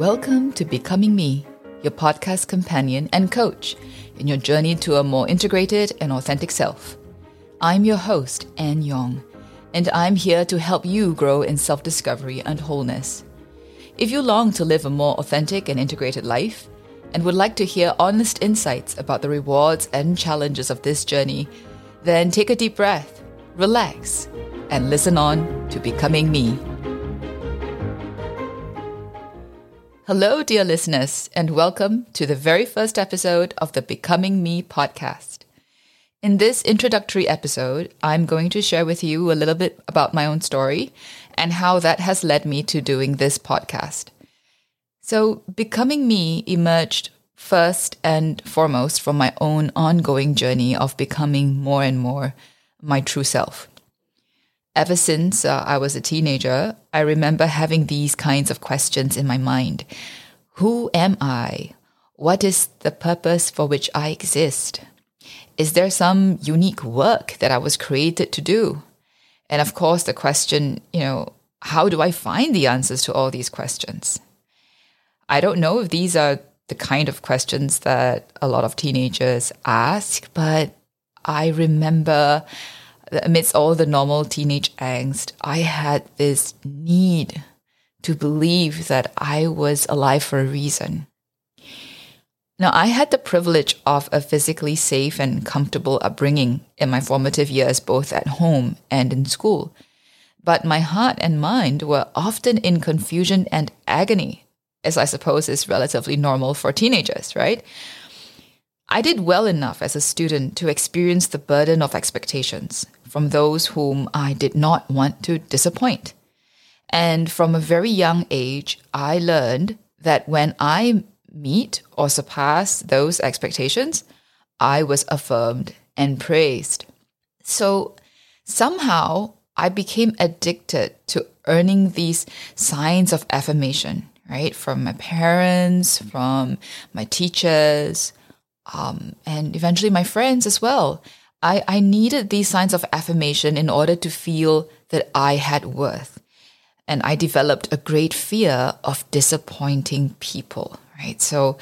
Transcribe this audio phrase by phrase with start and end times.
[0.00, 1.44] Welcome to Becoming Me,
[1.82, 3.76] your podcast companion and coach
[4.18, 6.96] in your journey to a more integrated and authentic self.
[7.60, 9.22] I'm your host, Anne Yong,
[9.74, 13.24] and I'm here to help you grow in self discovery and wholeness.
[13.98, 16.70] If you long to live a more authentic and integrated life,
[17.12, 21.46] and would like to hear honest insights about the rewards and challenges of this journey,
[22.04, 23.22] then take a deep breath,
[23.54, 24.30] relax,
[24.70, 26.58] and listen on to Becoming Me.
[30.10, 35.44] Hello, dear listeners, and welcome to the very first episode of the Becoming Me podcast.
[36.20, 40.26] In this introductory episode, I'm going to share with you a little bit about my
[40.26, 40.92] own story
[41.34, 44.06] and how that has led me to doing this podcast.
[45.00, 51.84] So, Becoming Me emerged first and foremost from my own ongoing journey of becoming more
[51.84, 52.34] and more
[52.82, 53.68] my true self.
[54.76, 59.26] Ever since uh, I was a teenager, I remember having these kinds of questions in
[59.26, 59.84] my mind
[60.54, 61.74] Who am I?
[62.14, 64.80] What is the purpose for which I exist?
[65.56, 68.82] Is there some unique work that I was created to do?
[69.48, 71.32] And of course, the question, you know,
[71.62, 74.20] how do I find the answers to all these questions?
[75.28, 79.52] I don't know if these are the kind of questions that a lot of teenagers
[79.64, 80.76] ask, but
[81.24, 82.44] I remember
[83.12, 87.42] amidst all the normal teenage angst, I had this need
[88.02, 91.06] to believe that I was alive for a reason.
[92.58, 97.50] Now, I had the privilege of a physically safe and comfortable upbringing in my formative
[97.50, 99.74] years, both at home and in school.
[100.44, 104.44] But my heart and mind were often in confusion and agony,
[104.84, 107.62] as I suppose is relatively normal for teenagers, right?
[108.92, 113.66] I did well enough as a student to experience the burden of expectations from those
[113.66, 116.12] whom I did not want to disappoint.
[116.88, 123.20] And from a very young age, I learned that when I meet or surpass those
[123.20, 124.02] expectations,
[124.58, 126.84] I was affirmed and praised.
[127.44, 127.94] So
[128.44, 132.26] somehow I became addicted to earning these
[132.56, 134.54] signs of affirmation, right?
[134.54, 136.58] From my parents, from
[136.92, 138.12] my teachers,
[138.72, 141.02] um, and eventually my friends as well.
[141.42, 146.20] I, I needed these signs of affirmation in order to feel that I had worth.
[146.86, 151.20] And I developed a great fear of disappointing people, right?
[151.22, 151.56] So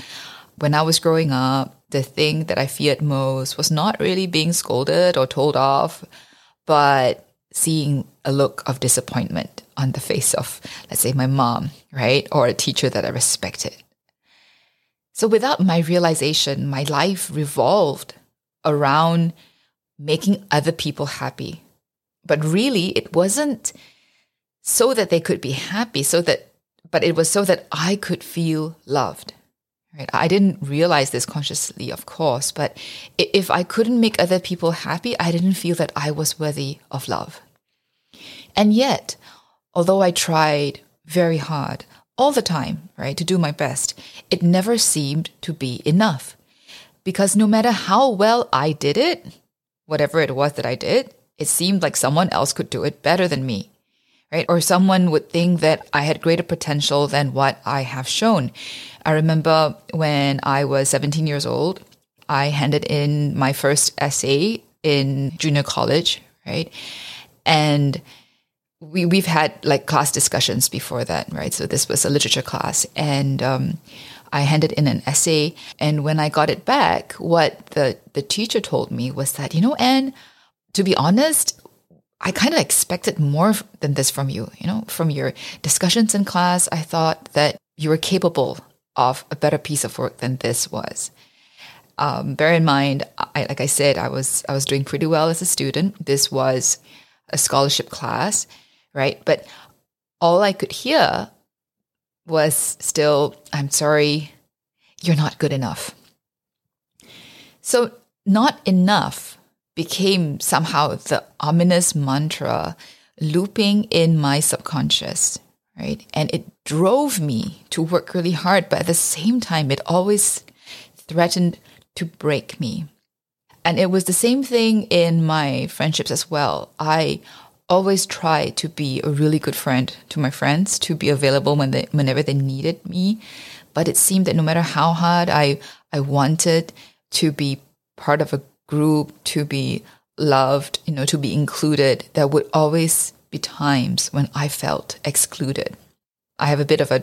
[0.56, 4.52] when I was growing up, the thing that I feared most was not really being
[4.52, 6.04] scolded or told off,
[6.66, 12.26] but seeing a look of disappointment on the face of, let's say, my mom, right?
[12.32, 13.74] Or a teacher that I respected.
[15.18, 18.14] So without my realization, my life revolved
[18.64, 19.32] around
[19.98, 21.62] making other people happy.
[22.24, 23.72] But really, it wasn't
[24.62, 26.52] so that they could be happy, so that,
[26.92, 29.34] but it was so that I could feel loved.
[29.92, 30.08] Right?
[30.12, 32.78] I didn't realize this consciously, of course, but
[33.18, 37.08] if I couldn't make other people happy, I didn't feel that I was worthy of
[37.08, 37.40] love.
[38.54, 39.16] And yet,
[39.74, 41.86] although I tried very hard,
[42.18, 43.98] all the time, right, to do my best,
[44.30, 46.36] it never seemed to be enough.
[47.04, 49.38] Because no matter how well I did it,
[49.86, 53.28] whatever it was that I did, it seemed like someone else could do it better
[53.28, 53.70] than me,
[54.32, 54.44] right?
[54.48, 58.50] Or someone would think that I had greater potential than what I have shown.
[59.06, 61.80] I remember when I was 17 years old,
[62.28, 66.70] I handed in my first essay in junior college, right?
[67.46, 68.02] And
[68.80, 71.52] we we've had like class discussions before that, right?
[71.52, 73.78] So this was a literature class, and um,
[74.32, 78.60] I handed in an essay, and when I got it back, what the the teacher
[78.60, 80.14] told me was that you know, Anne,
[80.74, 81.60] to be honest,
[82.20, 84.50] I kind of expected more than this from you.
[84.58, 88.58] You know, from your discussions in class, I thought that you were capable
[88.94, 91.10] of a better piece of work than this was.
[91.98, 95.30] Um, bear in mind, I, like I said, I was I was doing pretty well
[95.30, 96.06] as a student.
[96.06, 96.78] This was
[97.30, 98.46] a scholarship class
[98.94, 99.20] right?
[99.24, 99.46] But
[100.20, 101.30] all I could hear
[102.26, 104.32] was still, I'm sorry,
[105.02, 105.94] you're not good enough.
[107.60, 107.92] So,
[108.26, 109.38] not enough
[109.74, 112.76] became somehow the ominous mantra
[113.20, 115.38] looping in my subconscious,
[115.78, 116.04] right?
[116.12, 120.44] And it drove me to work really hard, but at the same time, it always
[120.96, 121.58] threatened
[121.94, 122.86] to break me.
[123.64, 126.72] And it was the same thing in my friendships as well.
[126.78, 127.20] I
[127.68, 131.70] always try to be a really good friend to my friends, to be available when
[131.70, 133.20] they, whenever they needed me.
[133.74, 135.60] But it seemed that no matter how hard I,
[135.92, 136.72] I wanted
[137.12, 137.60] to be
[137.96, 139.82] part of a group, to be
[140.16, 145.76] loved, you know, to be included, there would always be times when I felt excluded.
[146.38, 147.02] I have a bit of a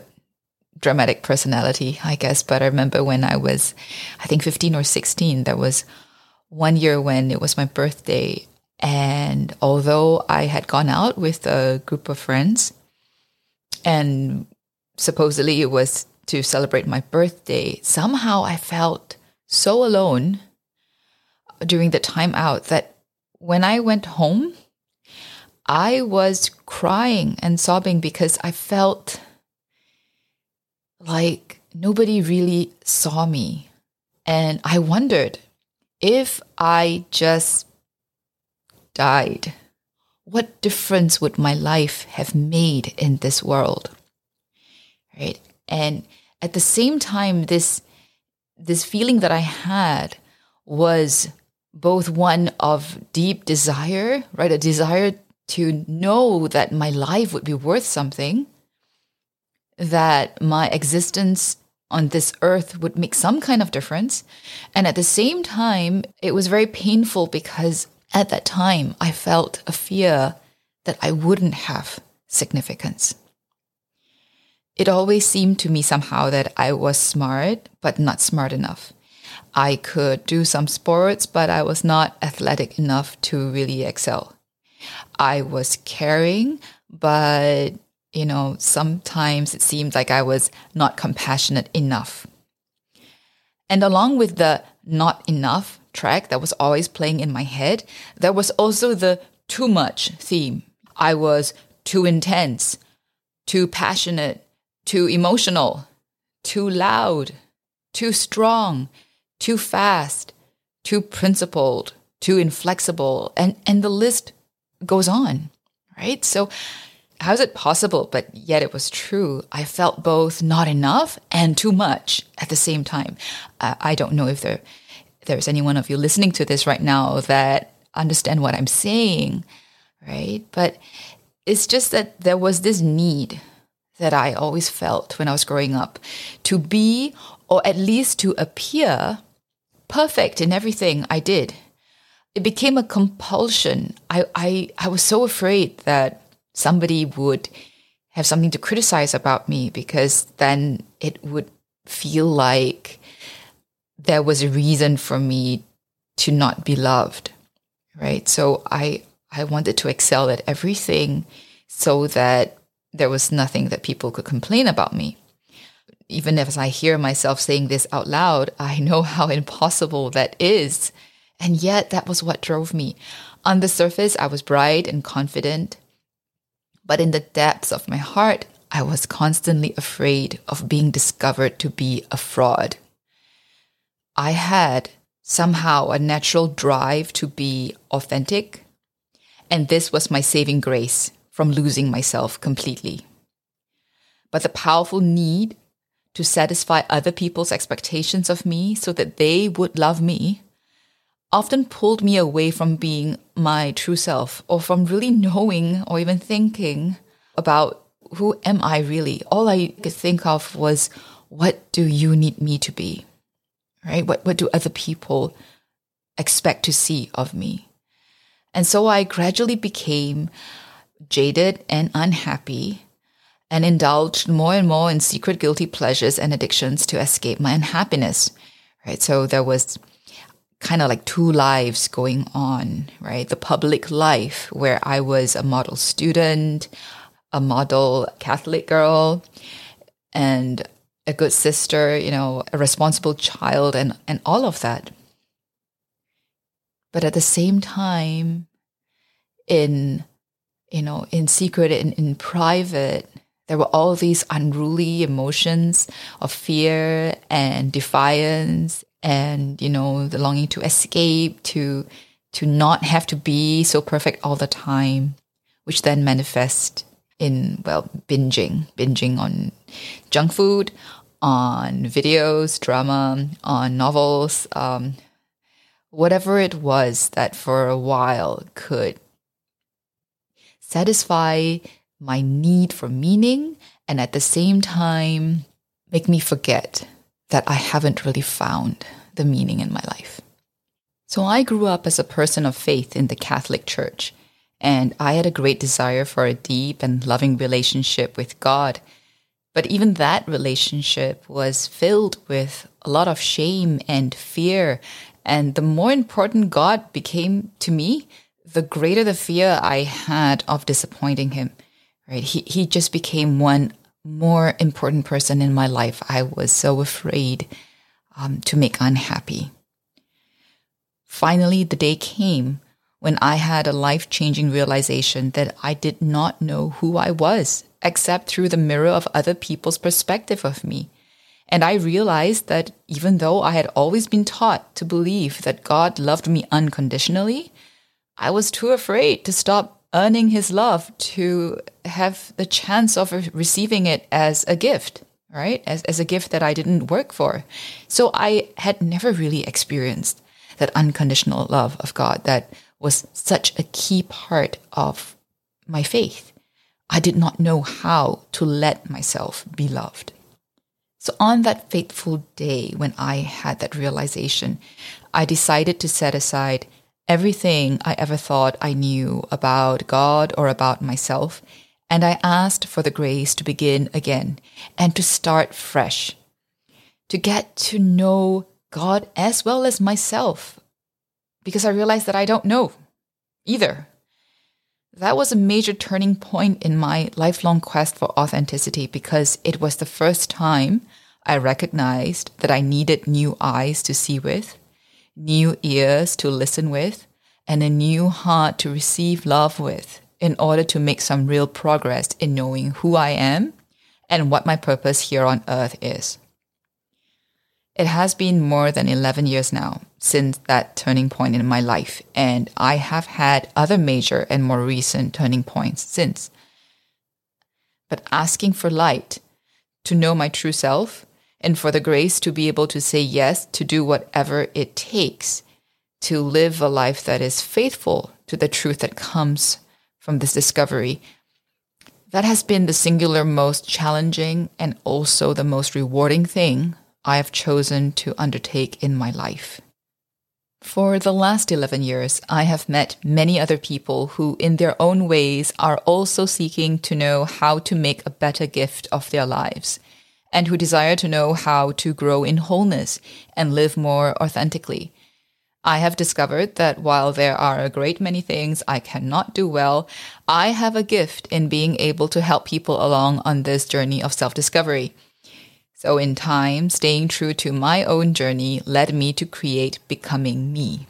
[0.80, 2.44] dramatic personality, I guess.
[2.44, 3.74] But I remember when I was,
[4.20, 5.86] I think 15 or 16, there was
[6.50, 8.46] one year when it was my birthday.
[8.80, 12.74] And although I had gone out with a group of friends
[13.83, 14.48] and
[14.98, 19.18] supposedly it was to celebrate my birthday, somehow I felt
[19.48, 20.39] so alone
[21.66, 22.95] during the time out that
[23.39, 24.54] when I went home,
[25.68, 29.19] I was crying and sobbing because I felt
[31.00, 33.69] like nobody really saw me.
[34.25, 35.39] And I wondered
[36.01, 37.68] if I just
[38.95, 39.53] died,
[40.24, 43.92] what difference would my life have made in this world?
[45.18, 45.39] Right?
[45.68, 46.03] And
[46.42, 47.81] at the same time, this
[48.57, 50.18] this feeling that I had
[50.65, 51.30] was
[51.74, 54.51] both one of deep desire, right?
[54.51, 55.13] A desire
[55.50, 58.47] to know that my life would be worth something,
[59.77, 61.57] that my existence
[61.92, 64.24] on this earth would make some kind of difference.
[64.74, 69.62] And at the same time, it was very painful because at that time I felt
[69.68, 70.36] a fear
[70.86, 73.14] that I wouldn't have significance.
[74.76, 78.94] It always seemed to me somehow that I was smart, but not smart enough.
[79.54, 84.36] I could do some sports, but I was not athletic enough to really excel.
[85.18, 86.60] I was caring,
[86.90, 87.72] but
[88.12, 92.26] you know, sometimes it seemed like I was not compassionate enough.
[93.70, 97.83] And along with the not enough track that was always playing in my head,
[98.15, 100.62] there was also the too much theme.
[100.95, 101.53] I was
[101.83, 102.77] too intense,
[103.47, 104.45] too passionate,
[104.86, 105.88] too emotional,
[106.44, 107.31] too loud,
[107.94, 108.89] too strong,
[109.39, 110.33] too fast,
[110.83, 114.33] too principled, too inflexible, and, and the list
[114.86, 115.50] goes on,
[115.97, 116.24] right?
[116.24, 116.50] So
[117.21, 118.09] how is it possible?
[118.12, 119.44] But yet it was true.
[119.51, 123.15] I felt both not enough and too much at the same time.
[123.59, 124.59] Uh, I don't know if there
[125.25, 129.44] there's any one of you listening to this right now that understand what I'm saying,
[130.07, 130.44] right?
[130.51, 130.77] But
[131.45, 133.42] it's just that there was this need
[133.98, 136.00] that I always felt when I was growing up
[136.44, 137.13] to be,
[137.48, 139.19] or at least to appear,
[139.88, 141.54] perfect in everything I did.
[142.33, 143.95] It became a compulsion.
[144.10, 146.21] I, I, I was so afraid that
[146.54, 147.48] somebody would
[148.10, 151.50] have something to criticize about me because then it would
[151.86, 153.00] feel like
[153.97, 155.63] there was a reason for me
[156.18, 157.31] to not be loved
[158.00, 158.27] right?
[158.27, 161.25] So i i wanted to excel at everything
[161.68, 162.57] so that
[162.94, 165.18] there was nothing that people could complain about me.
[166.07, 170.92] Even as i hear myself saying this out loud i know how impossible that is.
[171.39, 172.95] And yet that was what drove me.
[173.44, 175.77] On the surface i was bright and confident
[176.88, 181.69] but in the depths of my heart, I was constantly afraid of being discovered to
[181.69, 182.77] be a fraud.
[184.18, 184.90] I had
[185.22, 188.66] somehow a natural drive to be authentic,
[189.50, 193.06] and this was my saving grace from losing myself completely.
[194.32, 195.58] But the powerful need
[196.14, 200.42] to satisfy other people's expectations of me so that they would love me
[201.32, 206.18] often pulled me away from being my true self or from really knowing or even
[206.18, 206.96] thinking
[207.36, 209.22] about who am I really?
[209.30, 210.90] All I could think of was,
[211.28, 213.06] what do you need me to be?
[213.85, 214.06] Right?
[214.06, 215.35] What, what do other people
[216.18, 217.69] expect to see of me?
[218.54, 220.30] And so I gradually became
[221.09, 222.81] jaded and unhappy
[223.51, 228.31] and indulged more and more in secret guilty pleasures and addictions to escape my unhappiness.
[228.87, 229.01] Right?
[229.01, 229.77] So there was
[230.59, 233.30] kind of like two lives going on, right?
[233.30, 236.68] The public life where I was a model student,
[237.31, 239.23] a model Catholic girl,
[240.13, 240.68] and
[241.07, 244.92] a good sister, you know, a responsible child and, and all of that.
[246.92, 248.47] But at the same time,
[249.47, 250.04] in
[250.71, 253.07] you know, in secret in, in private,
[253.47, 255.88] there were all these unruly emotions
[256.21, 261.85] of fear and defiance and you know the longing to escape to
[262.33, 265.16] to not have to be so perfect all the time
[265.66, 266.85] which then manifest
[267.19, 269.52] in well binging binging on
[270.10, 270.72] junk food
[271.22, 274.94] on videos drama on novels um,
[275.90, 279.00] whatever it was that for a while could
[280.60, 281.58] satisfy
[282.00, 283.56] my need for meaning
[283.88, 285.46] and at the same time
[285.92, 286.88] make me forget
[287.30, 290.22] that I haven't really found the meaning in my life.
[291.08, 294.14] So I grew up as a person of faith in the Catholic Church,
[294.60, 298.80] and I had a great desire for a deep and loving relationship with God.
[299.56, 304.81] But even that relationship was filled with a lot of shame and fear.
[305.24, 308.09] And the more important God became to me,
[308.45, 311.52] the greater the fear I had of disappointing him.
[312.06, 312.21] Right?
[312.21, 313.71] He, he just became one
[314.04, 316.04] more important person in my life.
[316.09, 317.47] I was so afraid
[318.18, 319.52] um, to make unhappy.
[321.06, 322.59] Finally, the day came
[323.00, 327.64] when I had a life changing realization that I did not know who I was
[327.85, 330.89] except through the mirror of other people's perspective of me.
[331.47, 335.99] And I realized that even though I had always been taught to believe that God
[335.99, 337.54] loved me unconditionally,
[338.18, 343.85] I was too afraid to stop earning his love to have the chance of receiving
[343.85, 345.63] it as a gift, right?
[345.68, 347.45] As, as a gift that I didn't work for.
[347.87, 350.23] So I had never really experienced
[350.57, 355.15] that unconditional love of God that was such a key part of
[355.68, 356.31] my faith.
[356.89, 360.13] I did not know how to let myself be loved.
[360.99, 364.59] So, on that fateful day when I had that realization,
[365.13, 366.68] I decided to set aside
[367.07, 371.42] everything I ever thought I knew about God or about myself,
[371.89, 374.39] and I asked for the grace to begin again
[374.77, 376.15] and to start fresh,
[377.09, 380.59] to get to know God as well as myself,
[381.44, 382.71] because I realized that I don't know
[383.45, 383.87] either.
[384.97, 389.75] That was a major turning point in my lifelong quest for authenticity because it was
[389.75, 390.83] the first time
[391.25, 394.57] I recognized that I needed new eyes to see with,
[395.14, 397.07] new ears to listen with,
[397.45, 402.09] and a new heart to receive love with in order to make some real progress
[402.19, 403.54] in knowing who I am
[404.09, 406.19] and what my purpose here on earth is.
[407.76, 412.02] It has been more than 11 years now since that turning point in my life,
[412.16, 416.30] and I have had other major and more recent turning points since.
[417.90, 419.20] But asking for light,
[419.84, 421.06] to know my true self,
[421.42, 425.44] and for the grace to be able to say yes to do whatever it takes
[426.02, 429.60] to live a life that is faithful to the truth that comes
[430.00, 431.02] from this discovery.
[432.12, 437.31] That has been the singular most challenging and also the most rewarding thing I have
[437.31, 439.62] chosen to undertake in my life.
[440.64, 445.07] For the last 11 years, I have met many other people who, in their own
[445.07, 449.80] ways, are also seeking to know how to make a better gift of their lives,
[450.33, 453.00] and who desire to know how to grow in wholeness
[453.38, 454.92] and live more authentically.
[455.64, 459.88] I have discovered that while there are a great many things I cannot do well,
[460.28, 464.14] I have a gift in being able to help people along on this journey of
[464.14, 464.95] self discovery.
[465.85, 470.87] So, in time, staying true to my own journey led me to create Becoming Me.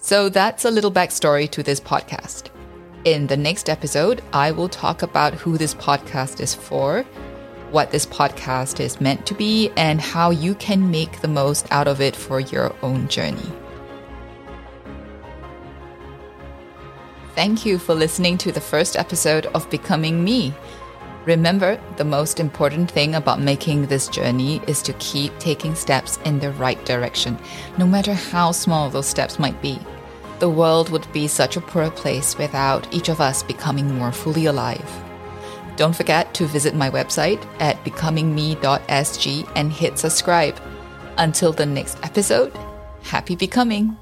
[0.00, 2.50] So, that's a little backstory to this podcast.
[3.04, 7.04] In the next episode, I will talk about who this podcast is for,
[7.70, 11.86] what this podcast is meant to be, and how you can make the most out
[11.86, 13.52] of it for your own journey.
[17.36, 20.52] Thank you for listening to the first episode of Becoming Me.
[21.24, 26.38] Remember, the most important thing about making this journey is to keep taking steps in
[26.38, 27.38] the right direction,
[27.76, 29.78] no matter how small those steps might be.
[30.38, 34.46] The world would be such a poor place without each of us becoming more fully
[34.46, 34.90] alive.
[35.76, 40.60] Don't forget to visit my website at becomingme.sg and hit subscribe.
[41.18, 42.52] Until the next episode,
[43.02, 43.96] happy becoming!